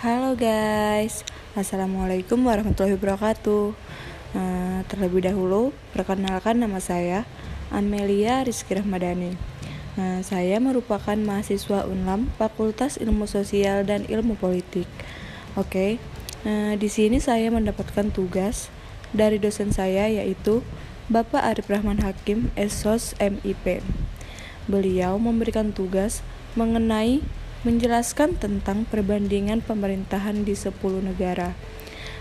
Halo 0.00 0.32
guys, 0.32 1.28
Assalamualaikum 1.52 2.40
warahmatullahi 2.48 2.96
wabarakatuh. 2.96 3.76
Uh, 4.32 4.80
Terlebih 4.88 5.28
dahulu, 5.28 5.76
perkenalkan 5.92 6.56
nama 6.56 6.80
saya 6.80 7.28
Amelia 7.68 8.40
Rizky 8.40 8.80
Rahmadani 8.80 9.36
uh, 10.00 10.24
Saya 10.24 10.56
merupakan 10.56 11.20
mahasiswa 11.20 11.84
UNLAM 11.84 12.32
Fakultas 12.40 12.96
Ilmu 12.96 13.28
Sosial 13.28 13.84
dan 13.84 14.08
Ilmu 14.08 14.40
Politik. 14.40 14.88
Oke, 15.60 15.68
okay. 15.68 16.48
uh, 16.48 16.80
di 16.80 16.88
sini 16.88 17.20
saya 17.20 17.52
mendapatkan 17.52 18.08
tugas 18.08 18.72
dari 19.12 19.36
dosen 19.36 19.68
saya 19.68 20.08
yaitu 20.08 20.64
Bapak 21.12 21.44
Arif 21.44 21.68
Rahman 21.68 22.00
Hakim, 22.00 22.48
Esos 22.56 23.12
MIP 23.20 23.84
Beliau 24.64 25.20
memberikan 25.20 25.76
tugas 25.76 26.24
mengenai 26.56 27.20
menjelaskan 27.60 28.40
tentang 28.40 28.88
perbandingan 28.88 29.60
pemerintahan 29.60 30.48
di 30.48 30.56
10 30.56 30.72
negara. 31.04 31.52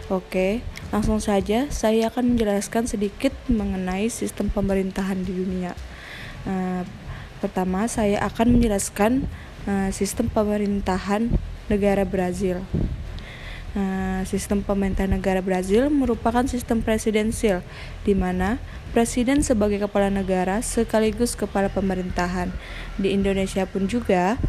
Oke, 0.09 0.65
langsung 0.89 1.21
saja 1.21 1.70
saya 1.70 2.09
akan 2.09 2.35
menjelaskan 2.35 2.89
sedikit 2.89 3.31
mengenai 3.45 4.09
sistem 4.09 4.49
pemerintahan 4.49 5.21
di 5.21 5.31
dunia. 5.31 5.77
Uh, 6.43 6.81
pertama, 7.39 7.85
saya 7.85 8.20
akan 8.25 8.57
menjelaskan 8.57 9.29
uh, 9.70 9.93
sistem 9.93 10.27
pemerintahan 10.27 11.29
negara 11.70 12.03
Brazil. 12.03 12.65
Uh, 13.77 14.26
sistem 14.26 14.65
pemerintahan 14.65 15.13
negara 15.13 15.45
Brazil 15.45 15.93
merupakan 15.93 16.41
sistem 16.49 16.81
presidensial, 16.81 17.62
di 18.01 18.17
mana 18.17 18.57
presiden 18.98 19.45
sebagai 19.45 19.77
kepala 19.85 20.09
negara 20.09 20.65
sekaligus 20.65 21.37
kepala 21.37 21.70
pemerintahan. 21.70 22.49
Di 22.98 23.13
Indonesia 23.13 23.70
pun 23.70 23.85
juga 23.85 24.41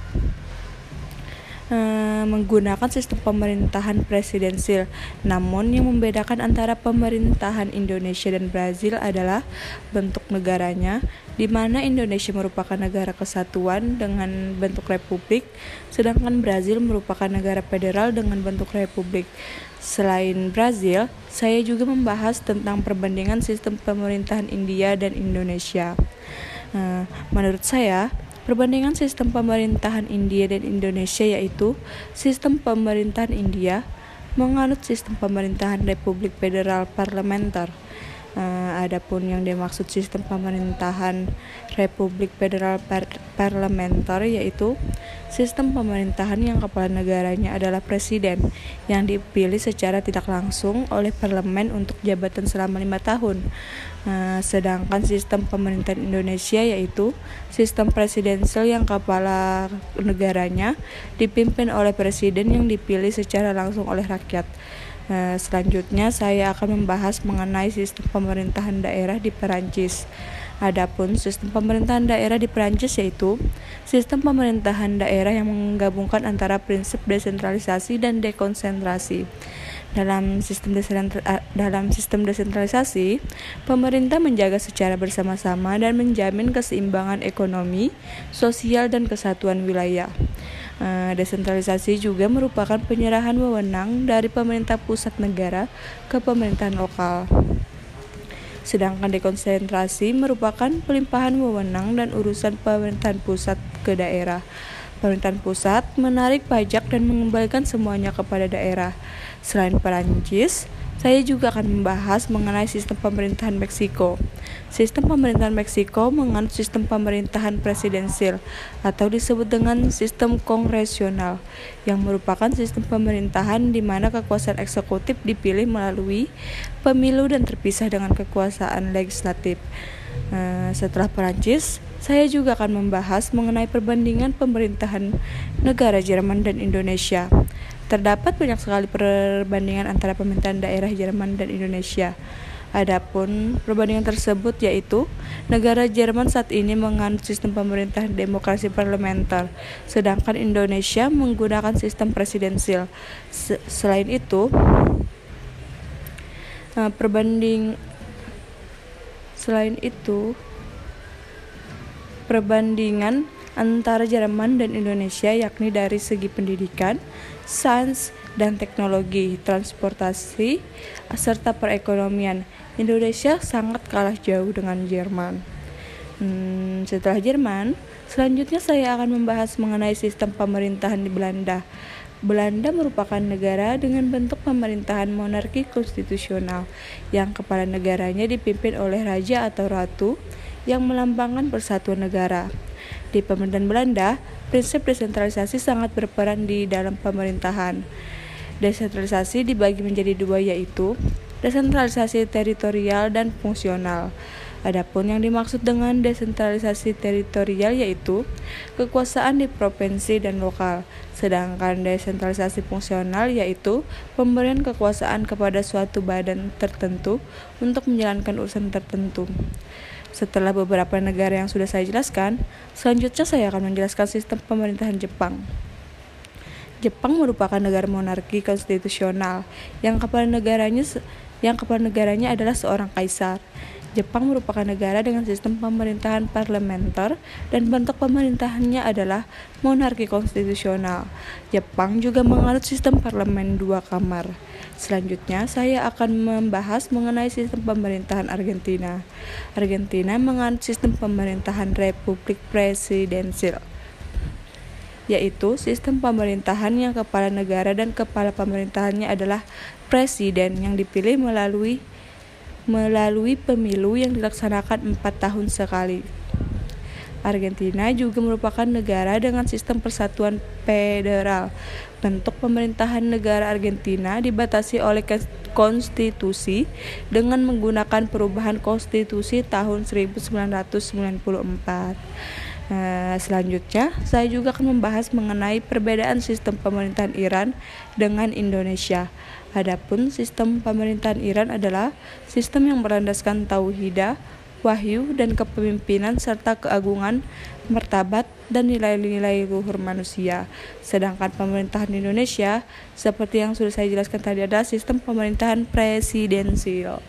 Eh, 1.70 2.26
menggunakan 2.26 2.90
sistem 2.90 3.22
pemerintahan 3.22 4.02
presidensil. 4.02 4.90
Namun 5.22 5.70
yang 5.70 5.86
membedakan 5.86 6.42
antara 6.42 6.74
pemerintahan 6.74 7.70
Indonesia 7.70 8.34
dan 8.34 8.50
Brazil 8.50 8.98
adalah 8.98 9.46
bentuk 9.94 10.26
negaranya, 10.34 10.98
di 11.38 11.46
mana 11.46 11.78
Indonesia 11.86 12.34
merupakan 12.34 12.74
negara 12.74 13.14
kesatuan 13.14 14.02
dengan 14.02 14.58
bentuk 14.58 14.90
republik, 14.90 15.46
sedangkan 15.94 16.42
Brazil 16.42 16.82
merupakan 16.82 17.30
negara 17.30 17.62
federal 17.62 18.10
dengan 18.10 18.42
bentuk 18.42 18.74
republik. 18.74 19.30
Selain 19.78 20.50
Brazil, 20.50 21.06
saya 21.30 21.62
juga 21.62 21.86
membahas 21.86 22.42
tentang 22.42 22.82
perbandingan 22.82 23.46
sistem 23.46 23.78
pemerintahan 23.78 24.50
India 24.50 24.98
dan 24.98 25.14
Indonesia. 25.14 25.94
Uh, 26.74 27.06
menurut 27.30 27.62
saya, 27.62 28.10
Perbandingan 28.48 28.96
sistem 28.96 29.28
pemerintahan 29.28 30.08
India 30.08 30.48
dan 30.48 30.64
Indonesia 30.64 31.28
yaitu 31.28 31.76
sistem 32.16 32.56
pemerintahan 32.56 33.36
India 33.36 33.84
menganut 34.38 34.80
sistem 34.80 35.18
pemerintahan 35.18 35.84
Republik 35.84 36.32
Federal 36.40 36.88
Parlementer. 36.88 37.68
Uh, 38.30 38.78
adapun 38.78 39.26
yang 39.26 39.42
dimaksud 39.42 39.90
sistem 39.90 40.22
pemerintahan 40.22 41.26
Republik 41.74 42.30
Federal 42.38 42.78
Par 42.78 43.02
Parlementer 43.34 44.22
yaitu 44.22 44.78
sistem 45.30 45.70
pemerintahan 45.70 46.36
yang 46.42 46.58
kepala 46.58 46.90
negaranya 46.90 47.54
adalah 47.54 47.78
presiden 47.78 48.42
yang 48.90 49.06
dipilih 49.06 49.62
secara 49.62 50.02
tidak 50.02 50.26
langsung 50.26 50.90
oleh 50.90 51.14
parlemen 51.14 51.70
untuk 51.70 51.96
jabatan 52.02 52.50
selama 52.50 52.82
lima 52.82 52.98
tahun. 52.98 53.38
Uh, 54.00 54.40
sedangkan 54.40 55.04
sistem 55.04 55.44
pemerintahan 55.44 56.00
Indonesia 56.00 56.58
yaitu 56.64 57.12
sistem 57.52 57.92
presidensial 57.92 58.64
yang 58.64 58.88
kepala 58.88 59.68
negaranya 60.00 60.72
dipimpin 61.20 61.68
oleh 61.68 61.92
presiden 61.92 62.50
yang 62.50 62.64
dipilih 62.64 63.12
secara 63.14 63.54
langsung 63.54 63.86
oleh 63.86 64.02
rakyat. 64.04 64.48
Nah, 65.10 65.34
selanjutnya 65.42 66.14
saya 66.14 66.54
akan 66.54 66.82
membahas 66.82 67.26
mengenai 67.26 67.74
sistem 67.74 68.06
pemerintahan 68.14 68.78
daerah 68.78 69.18
di 69.18 69.34
Perancis. 69.34 70.06
Adapun 70.60 71.16
sistem 71.16 71.48
pemerintahan 71.56 72.04
daerah 72.04 72.36
di 72.36 72.44
Perancis 72.44 72.92
yaitu 73.00 73.40
sistem 73.88 74.20
pemerintahan 74.20 75.00
daerah 75.00 75.32
yang 75.32 75.48
menggabungkan 75.48 76.28
antara 76.28 76.60
prinsip 76.60 77.00
desentralisasi 77.08 77.96
dan 77.96 78.20
dekonsentrasi. 78.20 79.24
Dalam 79.96 80.44
sistem 80.44 80.76
dalam 81.56 81.84
sistem 81.90 82.22
desentralisasi, 82.22 83.24
pemerintah 83.66 84.22
menjaga 84.22 84.60
secara 84.60 84.94
bersama-sama 84.94 85.80
dan 85.80 85.98
menjamin 85.98 86.54
keseimbangan 86.54 87.24
ekonomi, 87.24 87.90
sosial 88.30 88.86
dan 88.86 89.10
kesatuan 89.10 89.66
wilayah. 89.66 90.12
Eh, 90.80 91.12
desentralisasi 91.16 92.00
juga 92.00 92.28
merupakan 92.28 92.78
penyerahan 92.78 93.34
wewenang 93.34 94.06
dari 94.06 94.28
pemerintah 94.28 94.76
pusat 94.76 95.12
negara 95.16 95.66
ke 96.12 96.20
pemerintahan 96.20 96.76
lokal. 96.76 97.26
Sedangkan 98.62 99.10
dekonsentrasi 99.10 100.12
merupakan 100.12 100.68
pelimpahan 100.84 101.36
wewenang 101.40 101.96
dan 101.96 102.12
urusan 102.12 102.60
pemerintahan 102.60 103.18
pusat 103.24 103.56
ke 103.82 103.96
daerah. 103.96 104.44
Pemerintahan 105.00 105.40
pusat 105.40 105.84
menarik 105.96 106.44
pajak 106.44 106.92
dan 106.92 107.08
mengembalikan 107.08 107.64
semuanya 107.64 108.12
kepada 108.12 108.44
daerah. 108.44 108.92
Selain 109.40 109.72
Perancis, 109.80 110.68
saya 111.00 111.24
juga 111.24 111.48
akan 111.48 111.80
membahas 111.80 112.28
mengenai 112.28 112.68
sistem 112.68 113.00
pemerintahan 113.00 113.56
Meksiko. 113.56 114.20
Sistem 114.68 115.08
pemerintahan 115.08 115.56
Meksiko 115.56 116.12
menganut 116.12 116.52
sistem 116.52 116.84
pemerintahan 116.84 117.56
presidensil 117.64 118.36
atau 118.84 119.08
disebut 119.08 119.48
dengan 119.48 119.88
sistem 119.88 120.36
kongresional 120.36 121.40
yang 121.88 122.04
merupakan 122.04 122.52
sistem 122.52 122.84
pemerintahan 122.84 123.72
di 123.72 123.80
mana 123.80 124.12
kekuasaan 124.12 124.60
eksekutif 124.60 125.16
dipilih 125.24 125.64
melalui 125.64 126.28
pemilu 126.84 127.32
dan 127.32 127.48
terpisah 127.48 127.88
dengan 127.88 128.12
kekuasaan 128.12 128.92
legislatif. 128.92 129.56
Uh, 130.28 130.68
setelah 130.76 131.08
Perancis, 131.08 131.80
saya 132.00 132.24
juga 132.26 132.56
akan 132.56 132.80
membahas 132.80 133.28
mengenai 133.36 133.68
perbandingan 133.68 134.32
pemerintahan 134.32 135.12
negara 135.60 136.00
Jerman 136.00 136.40
dan 136.40 136.56
Indonesia. 136.56 137.28
Terdapat 137.92 138.40
banyak 138.40 138.56
sekali 138.56 138.88
perbandingan 138.88 139.84
antara 139.84 140.16
pemerintahan 140.16 140.64
daerah 140.64 140.88
Jerman 140.88 141.36
dan 141.36 141.52
Indonesia. 141.52 142.16
Adapun 142.70 143.58
perbandingan 143.66 144.06
tersebut 144.06 144.54
yaitu 144.62 145.10
negara 145.50 145.90
Jerman 145.90 146.30
saat 146.30 146.54
ini 146.54 146.78
menganut 146.78 147.20
sistem 147.26 147.50
pemerintahan 147.50 148.14
demokrasi 148.14 148.70
parlementer, 148.70 149.50
sedangkan 149.90 150.38
Indonesia 150.38 151.10
menggunakan 151.10 151.74
sistem 151.74 152.14
presidensil. 152.14 152.86
Selain 153.66 154.06
itu, 154.06 154.54
eh, 156.78 156.90
perbanding 156.94 157.74
selain 159.34 159.74
itu 159.82 160.38
perbandingan 162.30 163.26
antara 163.58 164.06
Jerman 164.06 164.62
dan 164.62 164.78
Indonesia 164.78 165.34
yakni 165.34 165.74
dari 165.74 165.98
segi 165.98 166.30
pendidikan, 166.30 167.02
sains 167.42 168.14
dan 168.38 168.54
teknologi, 168.54 169.34
transportasi, 169.42 170.62
serta 171.18 171.50
perekonomian. 171.58 172.46
Indonesia 172.78 173.42
sangat 173.42 173.82
kalah 173.90 174.14
jauh 174.14 174.54
dengan 174.54 174.86
Jerman. 174.86 175.42
Hmm, 176.22 176.86
setelah 176.86 177.18
Jerman, 177.18 177.74
selanjutnya 178.06 178.62
saya 178.62 178.94
akan 178.94 179.18
membahas 179.18 179.58
mengenai 179.58 179.98
sistem 179.98 180.30
pemerintahan 180.30 181.02
di 181.02 181.10
Belanda. 181.10 181.66
Belanda 182.20 182.68
merupakan 182.70 183.18
negara 183.18 183.80
dengan 183.80 184.06
bentuk 184.12 184.38
pemerintahan 184.44 185.08
monarki 185.08 185.64
konstitusional 185.64 186.68
yang 187.10 187.32
kepala 187.32 187.64
negaranya 187.64 188.28
dipimpin 188.28 188.76
oleh 188.76 189.00
raja 189.02 189.48
atau 189.48 189.64
ratu 189.72 190.20
yang 190.70 190.86
melambangkan 190.86 191.50
persatuan 191.50 192.06
negara. 192.06 192.46
Di 193.10 193.26
pemerintahan 193.26 193.66
Belanda, 193.66 194.08
prinsip 194.54 194.86
desentralisasi 194.86 195.58
sangat 195.58 195.90
berperan 195.90 196.46
di 196.46 196.70
dalam 196.70 196.94
pemerintahan. 196.94 197.82
Desentralisasi 198.62 199.42
dibagi 199.42 199.82
menjadi 199.82 200.14
dua 200.14 200.38
yaitu 200.38 200.94
desentralisasi 201.42 202.30
teritorial 202.30 203.10
dan 203.10 203.34
fungsional. 203.42 204.14
Adapun 204.60 205.08
yang 205.08 205.24
dimaksud 205.24 205.64
dengan 205.64 206.04
desentralisasi 206.04 206.92
teritorial 206.92 207.72
yaitu 207.72 208.28
kekuasaan 208.76 209.40
di 209.40 209.48
provinsi 209.48 210.20
dan 210.20 210.36
lokal, 210.36 210.84
sedangkan 211.16 211.80
desentralisasi 211.80 212.60
fungsional 212.68 213.32
yaitu 213.32 213.88
pemberian 214.20 214.60
kekuasaan 214.60 215.24
kepada 215.24 215.64
suatu 215.64 216.04
badan 216.04 216.52
tertentu 216.60 217.24
untuk 217.64 217.88
menjalankan 217.88 218.36
urusan 218.36 218.68
tertentu. 218.68 219.24
Setelah 220.10 220.50
beberapa 220.50 220.98
negara 220.98 221.38
yang 221.38 221.46
sudah 221.46 221.70
saya 221.70 221.86
jelaskan, 221.86 222.42
selanjutnya 222.74 223.24
saya 223.24 223.48
akan 223.50 223.70
menjelaskan 223.70 224.06
sistem 224.10 224.42
pemerintahan 224.42 224.98
Jepang. 224.98 225.38
Jepang 226.80 227.20
merupakan 227.20 227.60
negara 227.60 227.84
monarki 227.84 228.40
konstitusional 228.40 229.44
yang 229.84 230.00
kepala 230.00 230.24
negaranya 230.24 230.80
yang 231.40 231.56
kepala 231.56 231.88
negaranya 231.88 232.32
adalah 232.32 232.56
seorang 232.56 232.88
kaisar. 232.96 233.40
Jepang 233.90 234.30
merupakan 234.30 234.62
negara 234.62 235.02
dengan 235.02 235.26
sistem 235.26 235.58
pemerintahan 235.58 236.30
parlementer 236.30 237.18
dan 237.50 237.74
bentuk 237.74 237.98
pemerintahannya 237.98 238.86
adalah 238.86 239.26
monarki 239.66 240.06
konstitusional. 240.06 241.10
Jepang 241.50 241.98
juga 241.98 242.22
menganut 242.22 242.62
sistem 242.62 243.02
parlemen 243.02 243.58
dua 243.58 243.82
kamar. 243.82 244.30
Selanjutnya, 244.78 245.50
saya 245.50 245.90
akan 245.90 246.22
membahas 246.22 246.94
mengenai 246.94 247.34
sistem 247.34 247.66
pemerintahan 247.66 248.30
Argentina. 248.30 249.02
Argentina 249.58 250.14
menganut 250.22 250.62
sistem 250.62 250.94
pemerintahan 250.94 251.74
republik 251.74 252.38
presidensil 252.54 253.58
yaitu 255.10 255.58
sistem 255.58 255.98
pemerintahan 255.98 256.70
yang 256.78 256.94
kepala 256.94 257.34
negara 257.34 257.74
dan 257.74 257.90
kepala 257.90 258.30
pemerintahannya 258.30 259.10
adalah 259.10 259.42
presiden 259.90 260.62
yang 260.62 260.78
dipilih 260.78 261.18
melalui 261.18 261.82
melalui 262.70 263.34
pemilu 263.34 263.98
yang 263.98 264.14
dilaksanakan 264.14 264.94
empat 264.94 265.18
tahun 265.18 265.50
sekali. 265.50 266.06
Argentina 267.20 267.92
juga 267.92 268.16
merupakan 268.24 268.64
negara 268.64 269.20
dengan 269.20 269.44
sistem 269.44 269.76
persatuan 269.76 270.40
federal. 270.64 271.52
Bentuk 272.00 272.32
pemerintahan 272.40 273.04
negara 273.04 273.52
Argentina 273.52 274.24
dibatasi 274.24 274.80
oleh 274.80 275.04
konstitusi 275.52 276.64
dengan 277.12 277.44
menggunakan 277.44 278.08
perubahan 278.08 278.56
konstitusi 278.56 279.44
tahun 279.44 279.84
1994. 279.84 281.20
Nah, 282.70 283.18
selanjutnya, 283.18 283.90
saya 284.06 284.30
juga 284.30 284.54
akan 284.54 284.78
membahas 284.78 285.10
mengenai 285.10 285.58
perbedaan 285.58 286.22
sistem 286.22 286.54
pemerintahan 286.54 287.18
Iran 287.18 287.50
dengan 287.98 288.30
Indonesia. 288.30 289.10
Adapun 289.58 290.14
sistem 290.14 290.62
pemerintahan 290.62 291.18
Iran 291.18 291.50
adalah 291.50 291.90
sistem 292.30 292.70
yang 292.70 292.86
berlandaskan 292.86 293.50
tauhidah, 293.50 294.14
wahyu, 294.62 295.10
dan 295.18 295.34
kepemimpinan 295.34 296.22
serta 296.22 296.54
keagungan, 296.54 297.26
martabat, 297.66 298.30
dan 298.46 298.70
nilai-nilai 298.70 299.50
luhur 299.50 299.74
manusia. 299.82 300.46
Sedangkan 300.78 301.34
pemerintahan 301.34 301.90
Indonesia, 301.90 302.62
seperti 302.94 303.42
yang 303.42 303.58
sudah 303.58 303.74
saya 303.74 303.90
jelaskan 303.90 304.22
tadi, 304.22 304.46
adalah 304.46 304.62
sistem 304.62 305.02
pemerintahan 305.02 305.66
presidensial. 305.66 307.02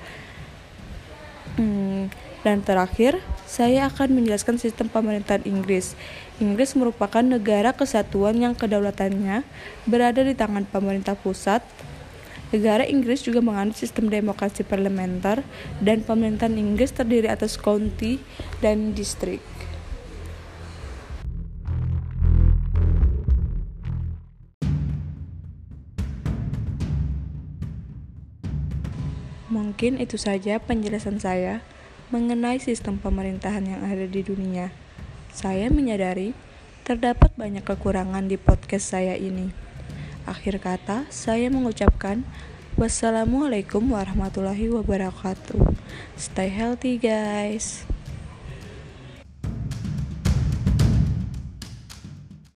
Hmm, 1.60 2.08
dan 2.42 2.64
terakhir, 2.64 3.20
saya 3.46 3.86
akan 3.92 4.18
menjelaskan 4.18 4.58
sistem 4.58 4.88
pemerintahan 4.88 5.44
Inggris. 5.44 5.94
Inggris 6.42 6.74
merupakan 6.74 7.22
negara 7.22 7.76
kesatuan 7.76 8.40
yang 8.40 8.58
kedaulatannya 8.58 9.46
berada 9.86 10.22
di 10.24 10.34
tangan 10.34 10.66
pemerintah 10.66 11.14
pusat. 11.14 11.62
Negara 12.52 12.84
Inggris 12.84 13.24
juga 13.24 13.40
menganut 13.40 13.80
sistem 13.80 14.12
demokrasi 14.12 14.68
parlementer 14.68 15.40
dan 15.80 16.04
pemerintahan 16.04 16.58
Inggris 16.58 16.92
terdiri 16.92 17.32
atas 17.32 17.56
county 17.56 18.20
dan 18.60 18.92
distrik. 18.92 19.40
Mungkin 29.52 30.00
itu 30.00 30.16
saja 30.16 30.64
penjelasan 30.64 31.20
saya 31.20 31.60
mengenai 32.08 32.56
sistem 32.64 32.96
pemerintahan 32.96 33.68
yang 33.68 33.84
ada 33.84 34.08
di 34.08 34.24
dunia. 34.24 34.72
Saya 35.36 35.68
menyadari 35.68 36.32
terdapat 36.88 37.36
banyak 37.36 37.60
kekurangan 37.60 38.32
di 38.32 38.40
podcast 38.40 38.96
saya 38.96 39.20
ini. 39.20 39.52
Akhir 40.24 40.64
kata, 40.64 41.04
saya 41.12 41.52
mengucapkan 41.52 42.24
wassalamualaikum 42.80 43.92
warahmatullahi 43.92 44.72
wabarakatuh. 44.72 45.76
Stay 46.16 46.48
healthy, 46.48 46.96
guys. 46.96 47.91